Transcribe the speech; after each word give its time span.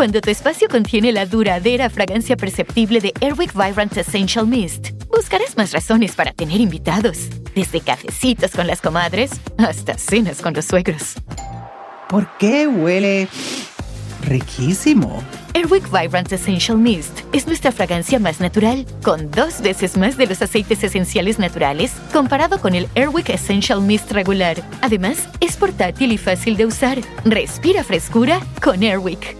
Cuando 0.00 0.22
tu 0.22 0.30
espacio 0.30 0.66
contiene 0.66 1.12
la 1.12 1.26
duradera 1.26 1.90
fragancia 1.90 2.34
perceptible 2.34 3.02
de 3.02 3.12
Airwick 3.20 3.52
Vibrant 3.52 3.94
Essential 3.98 4.46
Mist, 4.46 4.92
buscarás 5.14 5.58
más 5.58 5.72
razones 5.72 6.14
para 6.14 6.32
tener 6.32 6.58
invitados, 6.58 7.28
desde 7.54 7.82
cafecitos 7.82 8.52
con 8.52 8.66
las 8.66 8.80
comadres 8.80 9.30
hasta 9.58 9.98
cenas 9.98 10.40
con 10.40 10.54
los 10.54 10.64
suegros. 10.64 11.16
¿Por 12.08 12.26
qué 12.38 12.66
huele 12.66 13.28
riquísimo? 14.22 15.22
Airwick 15.52 15.84
Vibrant 15.90 16.32
Essential 16.32 16.78
Mist 16.78 17.20
es 17.34 17.46
nuestra 17.46 17.70
fragancia 17.70 18.18
más 18.18 18.40
natural, 18.40 18.86
con 19.02 19.30
dos 19.30 19.60
veces 19.60 19.98
más 19.98 20.16
de 20.16 20.28
los 20.28 20.40
aceites 20.40 20.82
esenciales 20.82 21.38
naturales 21.38 21.92
comparado 22.10 22.58
con 22.58 22.74
el 22.74 22.88
Airwick 22.94 23.28
Essential 23.28 23.82
Mist 23.82 24.12
regular. 24.12 24.66
Además, 24.80 25.28
es 25.40 25.58
portátil 25.58 26.10
y 26.10 26.16
fácil 26.16 26.56
de 26.56 26.64
usar. 26.64 27.00
Respira 27.26 27.84
frescura 27.84 28.40
con 28.62 28.82
Airwick. 28.82 29.39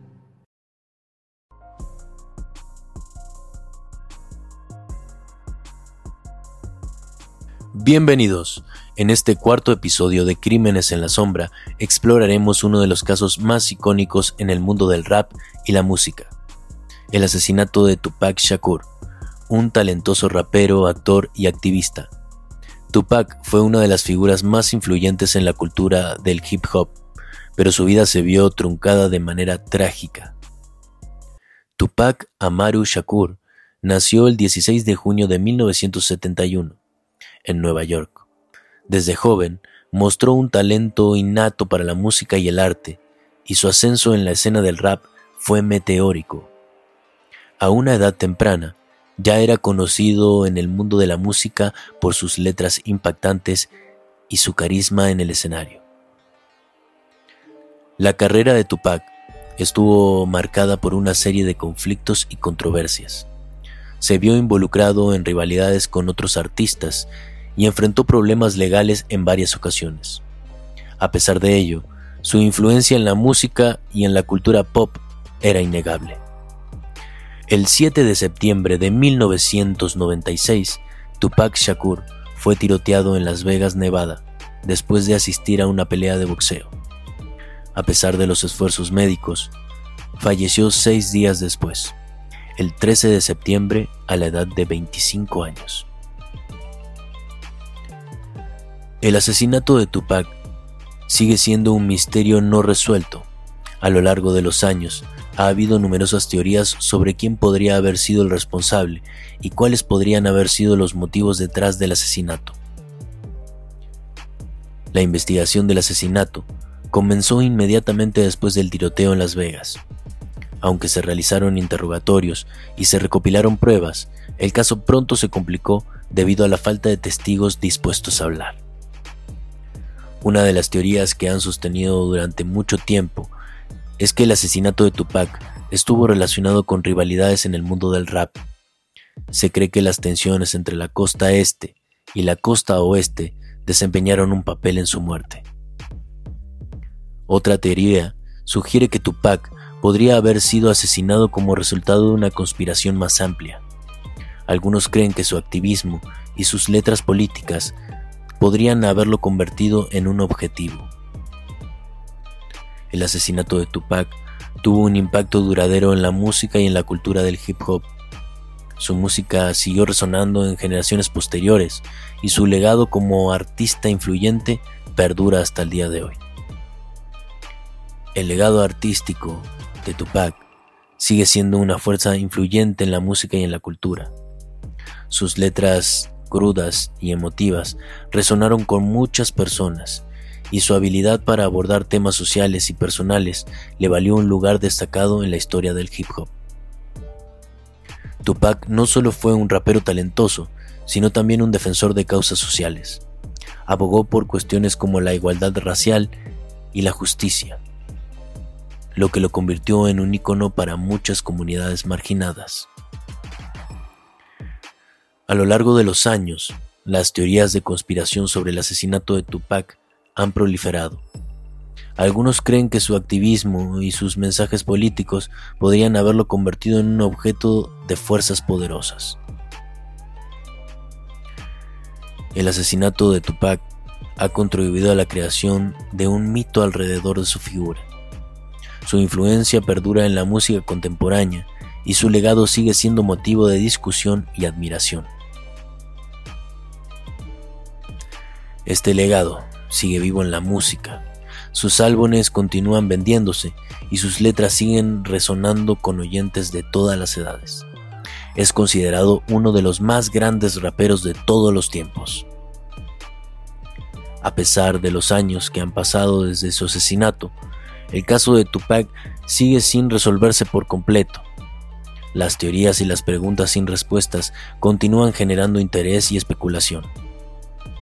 Bienvenidos. 7.73 8.65
En 8.97 9.09
este 9.09 9.37
cuarto 9.37 9.71
episodio 9.71 10.25
de 10.25 10.35
Crímenes 10.35 10.91
en 10.91 10.99
la 10.99 11.07
Sombra 11.07 11.51
exploraremos 11.79 12.65
uno 12.65 12.81
de 12.81 12.87
los 12.87 13.05
casos 13.05 13.39
más 13.39 13.71
icónicos 13.71 14.35
en 14.39 14.49
el 14.49 14.59
mundo 14.59 14.89
del 14.89 15.05
rap 15.05 15.31
y 15.65 15.71
la 15.71 15.81
música. 15.81 16.27
El 17.13 17.23
asesinato 17.23 17.85
de 17.85 17.95
Tupac 17.95 18.37
Shakur, 18.37 18.81
un 19.47 19.71
talentoso 19.71 20.27
rapero, 20.27 20.85
actor 20.85 21.31
y 21.33 21.47
activista. 21.47 22.09
Tupac 22.91 23.39
fue 23.43 23.61
una 23.61 23.79
de 23.79 23.87
las 23.87 24.03
figuras 24.03 24.43
más 24.43 24.73
influyentes 24.73 25.37
en 25.37 25.45
la 25.45 25.53
cultura 25.53 26.15
del 26.15 26.41
hip 26.51 26.65
hop, 26.73 26.89
pero 27.55 27.71
su 27.71 27.85
vida 27.85 28.05
se 28.05 28.21
vio 28.21 28.49
truncada 28.49 29.07
de 29.07 29.21
manera 29.21 29.63
trágica. 29.63 30.35
Tupac 31.77 32.29
Amaru 32.37 32.83
Shakur 32.83 33.37
nació 33.81 34.27
el 34.27 34.35
16 34.35 34.83
de 34.83 34.95
junio 34.95 35.29
de 35.29 35.39
1971 35.39 36.80
en 37.43 37.61
Nueva 37.61 37.83
York. 37.83 38.25
Desde 38.87 39.15
joven 39.15 39.59
mostró 39.91 40.33
un 40.33 40.49
talento 40.49 41.15
innato 41.15 41.67
para 41.67 41.83
la 41.83 41.93
música 41.93 42.37
y 42.37 42.47
el 42.47 42.59
arte, 42.59 42.99
y 43.45 43.55
su 43.55 43.67
ascenso 43.67 44.13
en 44.13 44.25
la 44.25 44.31
escena 44.31 44.61
del 44.61 44.77
rap 44.77 45.03
fue 45.37 45.61
meteórico. 45.61 46.49
A 47.59 47.69
una 47.69 47.93
edad 47.93 48.13
temprana, 48.13 48.75
ya 49.17 49.39
era 49.39 49.57
conocido 49.57 50.45
en 50.45 50.57
el 50.57 50.67
mundo 50.67 50.97
de 50.97 51.07
la 51.07 51.17
música 51.17 51.73
por 51.99 52.13
sus 52.13 52.39
letras 52.39 52.81
impactantes 52.85 53.69
y 54.29 54.37
su 54.37 54.53
carisma 54.53 55.11
en 55.11 55.19
el 55.19 55.29
escenario. 55.29 55.81
La 57.97 58.13
carrera 58.13 58.53
de 58.53 58.63
Tupac 58.63 59.03
estuvo 59.57 60.25
marcada 60.25 60.77
por 60.77 60.93
una 60.93 61.13
serie 61.13 61.45
de 61.45 61.55
conflictos 61.55 62.25
y 62.29 62.37
controversias. 62.37 63.27
Se 64.01 64.17
vio 64.17 64.35
involucrado 64.35 65.13
en 65.13 65.23
rivalidades 65.25 65.87
con 65.87 66.09
otros 66.09 66.35
artistas 66.35 67.07
y 67.55 67.67
enfrentó 67.67 68.03
problemas 68.03 68.57
legales 68.57 69.05
en 69.09 69.25
varias 69.25 69.55
ocasiones. 69.55 70.23
A 70.97 71.11
pesar 71.11 71.39
de 71.39 71.55
ello, 71.55 71.83
su 72.21 72.39
influencia 72.39 72.97
en 72.97 73.05
la 73.05 73.13
música 73.13 73.79
y 73.93 74.05
en 74.05 74.15
la 74.15 74.23
cultura 74.23 74.63
pop 74.63 74.97
era 75.39 75.61
innegable. 75.61 76.17
El 77.47 77.67
7 77.67 78.03
de 78.03 78.15
septiembre 78.15 78.79
de 78.79 78.89
1996, 78.89 80.79
Tupac 81.19 81.55
Shakur 81.55 82.03
fue 82.37 82.55
tiroteado 82.55 83.15
en 83.15 83.23
Las 83.23 83.43
Vegas, 83.43 83.75
Nevada, 83.75 84.23
después 84.63 85.05
de 85.05 85.13
asistir 85.13 85.61
a 85.61 85.67
una 85.67 85.85
pelea 85.85 86.17
de 86.17 86.25
boxeo. 86.25 86.71
A 87.75 87.83
pesar 87.83 88.17
de 88.17 88.25
los 88.25 88.43
esfuerzos 88.43 88.91
médicos, 88.91 89.51
falleció 90.17 90.71
seis 90.71 91.11
días 91.11 91.39
después, 91.39 91.93
el 92.57 92.75
13 92.75 93.07
de 93.07 93.21
septiembre 93.21 93.89
a 94.07 94.15
la 94.15 94.27
edad 94.27 94.47
de 94.47 94.65
25 94.65 95.43
años. 95.43 95.85
El 99.01 99.15
asesinato 99.15 99.77
de 99.77 99.87
Tupac 99.87 100.27
sigue 101.07 101.37
siendo 101.37 101.73
un 101.73 101.87
misterio 101.87 102.39
no 102.41 102.61
resuelto. 102.61 103.23
A 103.79 103.89
lo 103.89 104.01
largo 104.01 104.31
de 104.31 104.43
los 104.43 104.63
años, 104.63 105.03
ha 105.37 105.47
habido 105.47 105.79
numerosas 105.79 106.29
teorías 106.29 106.75
sobre 106.77 107.15
quién 107.15 107.35
podría 107.35 107.77
haber 107.77 107.97
sido 107.97 108.21
el 108.21 108.29
responsable 108.29 109.01
y 109.41 109.49
cuáles 109.49 109.83
podrían 109.83 110.27
haber 110.27 110.49
sido 110.49 110.75
los 110.75 110.93
motivos 110.93 111.37
detrás 111.37 111.79
del 111.79 111.93
asesinato. 111.93 112.53
La 114.93 115.01
investigación 115.01 115.67
del 115.67 115.79
asesinato 115.79 116.45
comenzó 116.91 117.41
inmediatamente 117.41 118.21
después 118.21 118.53
del 118.53 118.69
tiroteo 118.69 119.13
en 119.13 119.19
Las 119.19 119.35
Vegas. 119.35 119.79
Aunque 120.61 120.87
se 120.87 121.01
realizaron 121.01 121.57
interrogatorios 121.57 122.47
y 122.77 122.85
se 122.85 122.99
recopilaron 122.99 123.57
pruebas, 123.57 124.09
el 124.37 124.53
caso 124.53 124.85
pronto 124.85 125.15
se 125.15 125.29
complicó 125.29 125.85
debido 126.09 126.45
a 126.45 126.47
la 126.47 126.57
falta 126.57 126.89
de 126.89 126.97
testigos 126.97 127.59
dispuestos 127.59 128.21
a 128.21 128.25
hablar. 128.25 128.57
Una 130.23 130.43
de 130.43 130.53
las 130.53 130.69
teorías 130.69 131.15
que 131.15 131.29
han 131.29 131.41
sostenido 131.41 132.05
durante 132.05 132.43
mucho 132.43 132.77
tiempo 132.77 133.29
es 133.97 134.13
que 134.13 134.23
el 134.23 134.31
asesinato 134.31 134.83
de 134.83 134.91
Tupac 134.91 135.29
estuvo 135.71 136.05
relacionado 136.05 136.63
con 136.63 136.83
rivalidades 136.83 137.45
en 137.45 137.55
el 137.55 137.63
mundo 137.63 137.91
del 137.91 138.05
rap. 138.05 138.35
Se 139.31 139.51
cree 139.51 139.69
que 139.69 139.81
las 139.81 139.97
tensiones 139.97 140.53
entre 140.53 140.75
la 140.75 140.89
costa 140.89 141.31
este 141.31 141.75
y 142.13 142.21
la 142.21 142.35
costa 142.35 142.79
oeste 142.81 143.35
desempeñaron 143.65 144.31
un 144.31 144.43
papel 144.43 144.77
en 144.77 144.85
su 144.85 145.01
muerte. 145.01 145.43
Otra 147.25 147.57
teoría 147.57 148.15
sugiere 148.43 148.89
que 148.89 148.99
Tupac 148.99 149.51
podría 149.81 150.15
haber 150.15 150.41
sido 150.41 150.69
asesinado 150.69 151.31
como 151.31 151.55
resultado 151.55 152.07
de 152.07 152.13
una 152.13 152.31
conspiración 152.31 152.95
más 152.95 153.19
amplia. 153.19 153.61
Algunos 154.47 154.87
creen 154.87 155.13
que 155.13 155.23
su 155.23 155.37
activismo 155.37 156.01
y 156.35 156.43
sus 156.43 156.69
letras 156.69 157.01
políticas 157.01 157.73
podrían 158.39 158.83
haberlo 158.85 159.19
convertido 159.19 159.87
en 159.91 160.07
un 160.07 160.21
objetivo. 160.21 160.87
El 162.91 163.03
asesinato 163.03 163.57
de 163.57 163.65
Tupac 163.65 164.07
tuvo 164.61 164.79
un 164.79 164.95
impacto 164.95 165.41
duradero 165.41 165.93
en 165.93 166.01
la 166.01 166.11
música 166.11 166.59
y 166.59 166.67
en 166.67 166.73
la 166.73 166.83
cultura 166.83 167.23
del 167.23 167.39
hip 167.45 167.57
hop. 167.65 167.83
Su 168.77 168.95
música 168.95 169.53
siguió 169.53 169.85
resonando 169.85 170.47
en 170.47 170.57
generaciones 170.57 171.09
posteriores 171.09 171.81
y 172.21 172.29
su 172.29 172.45
legado 172.45 172.87
como 172.87 173.31
artista 173.31 173.89
influyente 173.89 174.59
perdura 174.95 175.39
hasta 175.39 175.61
el 175.61 175.69
día 175.69 175.89
de 175.89 176.03
hoy. 176.03 176.15
El 178.13 178.27
legado 178.27 178.61
artístico 178.61 179.41
de 179.85 179.93
Tupac 179.93 180.35
sigue 180.97 181.25
siendo 181.25 181.57
una 181.57 181.79
fuerza 181.79 182.15
influyente 182.17 182.83
en 182.83 182.91
la 182.91 182.99
música 182.99 183.37
y 183.37 183.43
en 183.43 183.51
la 183.51 183.59
cultura. 183.59 184.11
Sus 185.09 185.37
letras 185.37 186.11
crudas 186.29 186.91
y 186.99 187.11
emotivas 187.11 187.77
resonaron 188.11 188.63
con 188.63 188.83
muchas 188.83 189.31
personas, 189.31 190.05
y 190.51 190.61
su 190.61 190.73
habilidad 190.73 191.21
para 191.23 191.45
abordar 191.45 191.85
temas 191.85 192.15
sociales 192.15 192.69
y 192.69 192.73
personales 192.73 193.45
le 193.79 193.87
valió 193.87 194.15
un 194.15 194.27
lugar 194.27 194.59
destacado 194.59 195.23
en 195.23 195.31
la 195.31 195.37
historia 195.37 195.73
del 195.73 195.89
hip 195.95 196.07
hop. 196.15 196.29
Tupac 198.23 198.67
no 198.67 198.85
solo 198.85 199.11
fue 199.11 199.33
un 199.33 199.49
rapero 199.49 199.81
talentoso, 199.81 200.49
sino 200.85 201.11
también 201.11 201.41
un 201.41 201.51
defensor 201.51 201.93
de 201.93 202.05
causas 202.05 202.37
sociales. 202.37 203.01
Abogó 203.65 204.03
por 204.03 204.27
cuestiones 204.27 204.75
como 204.75 205.01
la 205.01 205.13
igualdad 205.13 205.57
racial 205.57 206.09
y 206.73 206.81
la 206.81 206.91
justicia, 206.91 207.59
lo 209.01 209.09
que 209.09 209.19
lo 209.19 209.29
convirtió 209.29 209.87
en 209.87 209.99
un 209.99 210.13
icono 210.13 210.51
para 210.51 210.75
muchas 210.75 211.23
comunidades 211.23 211.87
marginadas. 211.87 212.69
A 215.27 215.33
lo 215.33 215.45
largo 215.45 215.75
de 215.75 215.83
los 215.83 216.05
años, 216.05 216.53
las 216.85 217.11
teorías 217.11 217.51
de 217.51 217.63
conspiración 217.63 218.27
sobre 218.27 218.51
el 218.51 218.59
asesinato 218.59 219.15
de 219.15 219.23
Tupac 219.23 219.79
han 220.13 220.33
proliferado. 220.33 221.01
Algunos 221.97 222.43
creen 222.43 222.69
que 222.69 222.79
su 222.79 222.95
activismo 222.95 223.81
y 223.81 223.89
sus 223.89 224.19
mensajes 224.19 224.63
políticos 224.63 225.31
podrían 225.57 225.95
haberlo 225.95 226.27
convertido 226.27 226.79
en 226.79 226.85
un 226.85 227.01
objeto 227.01 227.73
de 227.87 227.95
fuerzas 227.95 228.43
poderosas. 228.43 229.17
El 232.35 232.47
asesinato 232.47 233.11
de 233.11 233.21
Tupac 233.21 233.61
ha 234.17 234.29
contribuido 234.29 234.91
a 234.91 234.95
la 234.95 235.07
creación 235.07 235.75
de 235.91 236.07
un 236.07 236.31
mito 236.31 236.61
alrededor 236.61 237.17
de 237.17 237.25
su 237.25 237.39
figura. 237.39 237.81
Su 238.85 238.97
influencia 238.97 239.61
perdura 239.61 240.05
en 240.05 240.15
la 240.15 240.25
música 240.25 240.61
contemporánea 240.61 241.47
y 241.85 241.93
su 241.95 242.09
legado 242.09 242.47
sigue 242.47 242.73
siendo 242.73 243.03
motivo 243.03 243.47
de 243.47 243.57
discusión 243.57 244.27
y 244.35 244.45
admiración. 244.45 245.05
Este 248.65 248.93
legado 248.93 249.43
sigue 249.69 249.99
vivo 249.99 250.21
en 250.21 250.31
la 250.31 250.39
música. 250.39 251.03
Sus 251.51 251.81
álbumes 251.81 252.29
continúan 252.29 252.87
vendiéndose 252.87 253.53
y 253.89 253.97
sus 253.97 254.21
letras 254.21 254.53
siguen 254.53 255.03
resonando 255.03 255.75
con 255.75 255.99
oyentes 255.99 256.51
de 256.51 256.63
todas 256.63 256.97
las 256.97 257.17
edades. 257.17 257.65
Es 258.35 258.53
considerado 258.53 259.23
uno 259.29 259.51
de 259.51 259.61
los 259.61 259.81
más 259.81 260.09
grandes 260.09 260.61
raperos 260.61 261.03
de 261.03 261.13
todos 261.13 261.53
los 261.53 261.69
tiempos. 261.69 262.25
A 264.21 264.35
pesar 264.35 264.79
de 264.79 264.91
los 264.91 265.11
años 265.11 265.49
que 265.49 265.59
han 265.59 265.73
pasado 265.73 266.23
desde 266.23 266.51
su 266.51 266.65
asesinato, 266.65 267.31
el 267.91 268.05
caso 268.05 268.35
de 268.35 268.45
Tupac 268.45 268.87
sigue 269.25 269.61
sin 269.61 269.89
resolverse 269.89 270.45
por 270.45 270.67
completo. 270.67 271.21
Las 272.13 272.37
teorías 272.37 272.81
y 272.81 272.85
las 272.85 273.03
preguntas 273.03 273.51
sin 273.51 273.67
respuestas 273.67 274.33
continúan 274.59 275.13
generando 275.13 275.59
interés 275.59 276.11
y 276.11 276.17
especulación. 276.17 276.83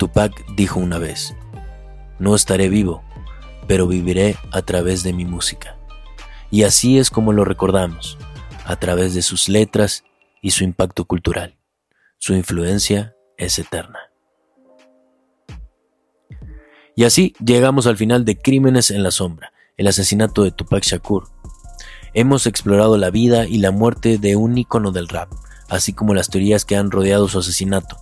Tupac 0.00 0.46
dijo 0.56 0.80
una 0.80 0.96
vez, 0.96 1.36
no 2.18 2.34
estaré 2.34 2.70
vivo, 2.70 3.02
pero 3.68 3.86
viviré 3.86 4.34
a 4.50 4.62
través 4.62 5.02
de 5.02 5.12
mi 5.12 5.26
música. 5.26 5.76
Y 6.50 6.62
así 6.62 6.98
es 6.98 7.10
como 7.10 7.34
lo 7.34 7.44
recordamos, 7.44 8.16
a 8.64 8.76
través 8.76 9.12
de 9.12 9.20
sus 9.20 9.50
letras 9.50 10.04
y 10.40 10.52
su 10.52 10.64
impacto 10.64 11.04
cultural. 11.04 11.58
Su 12.16 12.32
influencia 12.32 13.14
es 13.36 13.58
eterna. 13.58 13.98
Y 16.96 17.04
así 17.04 17.34
llegamos 17.44 17.86
al 17.86 17.98
final 17.98 18.24
de 18.24 18.38
Crímenes 18.38 18.90
en 18.90 19.02
la 19.02 19.10
Sombra, 19.10 19.52
el 19.76 19.86
asesinato 19.86 20.44
de 20.44 20.50
Tupac 20.50 20.82
Shakur. 20.82 21.28
Hemos 22.14 22.46
explorado 22.46 22.96
la 22.96 23.10
vida 23.10 23.46
y 23.46 23.58
la 23.58 23.70
muerte 23.70 24.16
de 24.16 24.34
un 24.36 24.56
ícono 24.56 24.92
del 24.92 25.08
rap, 25.08 25.30
así 25.68 25.92
como 25.92 26.14
las 26.14 26.30
teorías 26.30 26.64
que 26.64 26.76
han 26.76 26.90
rodeado 26.90 27.28
su 27.28 27.40
asesinato 27.40 27.98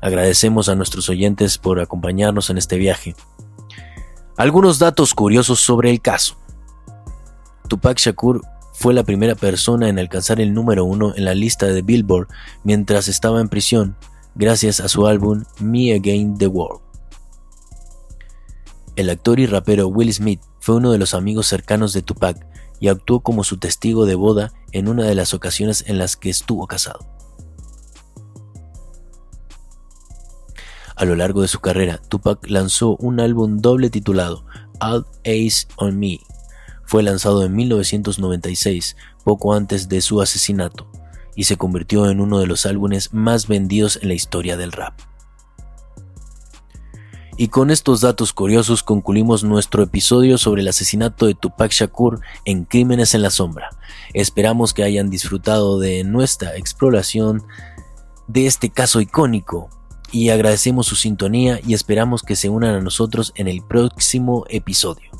Agradecemos 0.00 0.68
a 0.68 0.74
nuestros 0.74 1.08
oyentes 1.08 1.58
por 1.58 1.80
acompañarnos 1.80 2.50
en 2.50 2.58
este 2.58 2.76
viaje. 2.76 3.14
Algunos 4.36 4.78
datos 4.78 5.14
curiosos 5.14 5.60
sobre 5.60 5.90
el 5.90 6.00
caso. 6.00 6.36
Tupac 7.68 7.98
Shakur 7.98 8.42
fue 8.72 8.94
la 8.94 9.04
primera 9.04 9.34
persona 9.34 9.88
en 9.88 9.98
alcanzar 9.98 10.40
el 10.40 10.54
número 10.54 10.86
uno 10.86 11.12
en 11.14 11.26
la 11.26 11.34
lista 11.34 11.66
de 11.66 11.82
Billboard 11.82 12.28
mientras 12.64 13.08
estaba 13.08 13.40
en 13.40 13.50
prisión, 13.50 13.96
gracias 14.34 14.80
a 14.80 14.88
su 14.88 15.06
álbum 15.06 15.44
Me 15.60 15.92
Again 15.92 16.38
the 16.38 16.46
World. 16.46 16.80
El 18.96 19.10
actor 19.10 19.38
y 19.38 19.46
rapero 19.46 19.88
Will 19.88 20.12
Smith 20.12 20.40
fue 20.60 20.76
uno 20.76 20.92
de 20.92 20.98
los 20.98 21.14
amigos 21.14 21.46
cercanos 21.46 21.92
de 21.92 22.02
Tupac 22.02 22.46
y 22.80 22.88
actuó 22.88 23.20
como 23.20 23.44
su 23.44 23.58
testigo 23.58 24.06
de 24.06 24.14
boda 24.14 24.52
en 24.72 24.88
una 24.88 25.04
de 25.04 25.14
las 25.14 25.34
ocasiones 25.34 25.84
en 25.86 25.98
las 25.98 26.16
que 26.16 26.30
estuvo 26.30 26.66
casado. 26.66 27.19
A 31.00 31.06
lo 31.06 31.16
largo 31.16 31.40
de 31.40 31.48
su 31.48 31.60
carrera, 31.60 31.96
Tupac 31.96 32.46
lanzó 32.46 32.94
un 32.96 33.20
álbum 33.20 33.62
doble 33.62 33.88
titulado 33.88 34.44
All 34.82 35.06
Ace 35.20 35.66
on 35.76 35.98
Me. 35.98 36.20
Fue 36.84 37.02
lanzado 37.02 37.42
en 37.42 37.56
1996, 37.56 38.98
poco 39.24 39.54
antes 39.54 39.88
de 39.88 40.02
su 40.02 40.20
asesinato, 40.20 40.90
y 41.34 41.44
se 41.44 41.56
convirtió 41.56 42.10
en 42.10 42.20
uno 42.20 42.38
de 42.38 42.46
los 42.46 42.66
álbumes 42.66 43.14
más 43.14 43.48
vendidos 43.48 43.98
en 44.02 44.08
la 44.08 44.14
historia 44.14 44.58
del 44.58 44.72
rap. 44.72 44.92
Y 47.38 47.48
con 47.48 47.70
estos 47.70 48.02
datos 48.02 48.34
curiosos 48.34 48.82
concluimos 48.82 49.42
nuestro 49.42 49.82
episodio 49.82 50.36
sobre 50.36 50.60
el 50.60 50.68
asesinato 50.68 51.24
de 51.24 51.34
Tupac 51.34 51.72
Shakur 51.72 52.20
en 52.44 52.66
Crímenes 52.66 53.14
en 53.14 53.22
la 53.22 53.30
Sombra. 53.30 53.70
Esperamos 54.12 54.74
que 54.74 54.82
hayan 54.82 55.08
disfrutado 55.08 55.80
de 55.80 56.04
nuestra 56.04 56.56
exploración 56.56 57.42
de 58.28 58.44
este 58.44 58.68
caso 58.68 59.00
icónico 59.00 59.70
y 60.12 60.30
agradecemos 60.30 60.86
su 60.86 60.96
sintonía 60.96 61.60
y 61.66 61.74
esperamos 61.74 62.22
que 62.22 62.36
se 62.36 62.48
unan 62.48 62.74
a 62.74 62.80
nosotros 62.80 63.32
en 63.36 63.48
el 63.48 63.62
próximo 63.62 64.44
episodio. 64.48 65.10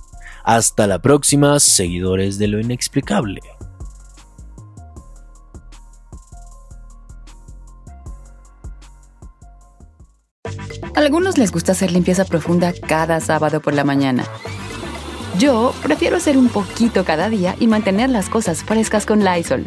Hasta 0.44 0.86
la 0.86 1.00
próxima, 1.00 1.60
seguidores 1.60 2.38
de 2.38 2.48
lo 2.48 2.60
inexplicable. 2.60 3.40
A 10.94 10.98
algunos 10.98 11.38
les 11.38 11.52
gusta 11.52 11.72
hacer 11.72 11.92
limpieza 11.92 12.24
profunda 12.24 12.72
cada 12.72 13.20
sábado 13.20 13.60
por 13.60 13.74
la 13.74 13.84
mañana. 13.84 14.24
Yo 15.38 15.72
prefiero 15.82 16.16
hacer 16.16 16.36
un 16.36 16.48
poquito 16.48 17.04
cada 17.04 17.30
día 17.30 17.56
y 17.58 17.66
mantener 17.66 18.10
las 18.10 18.28
cosas 18.28 18.62
frescas 18.62 19.06
con 19.06 19.24
Lysol. 19.24 19.66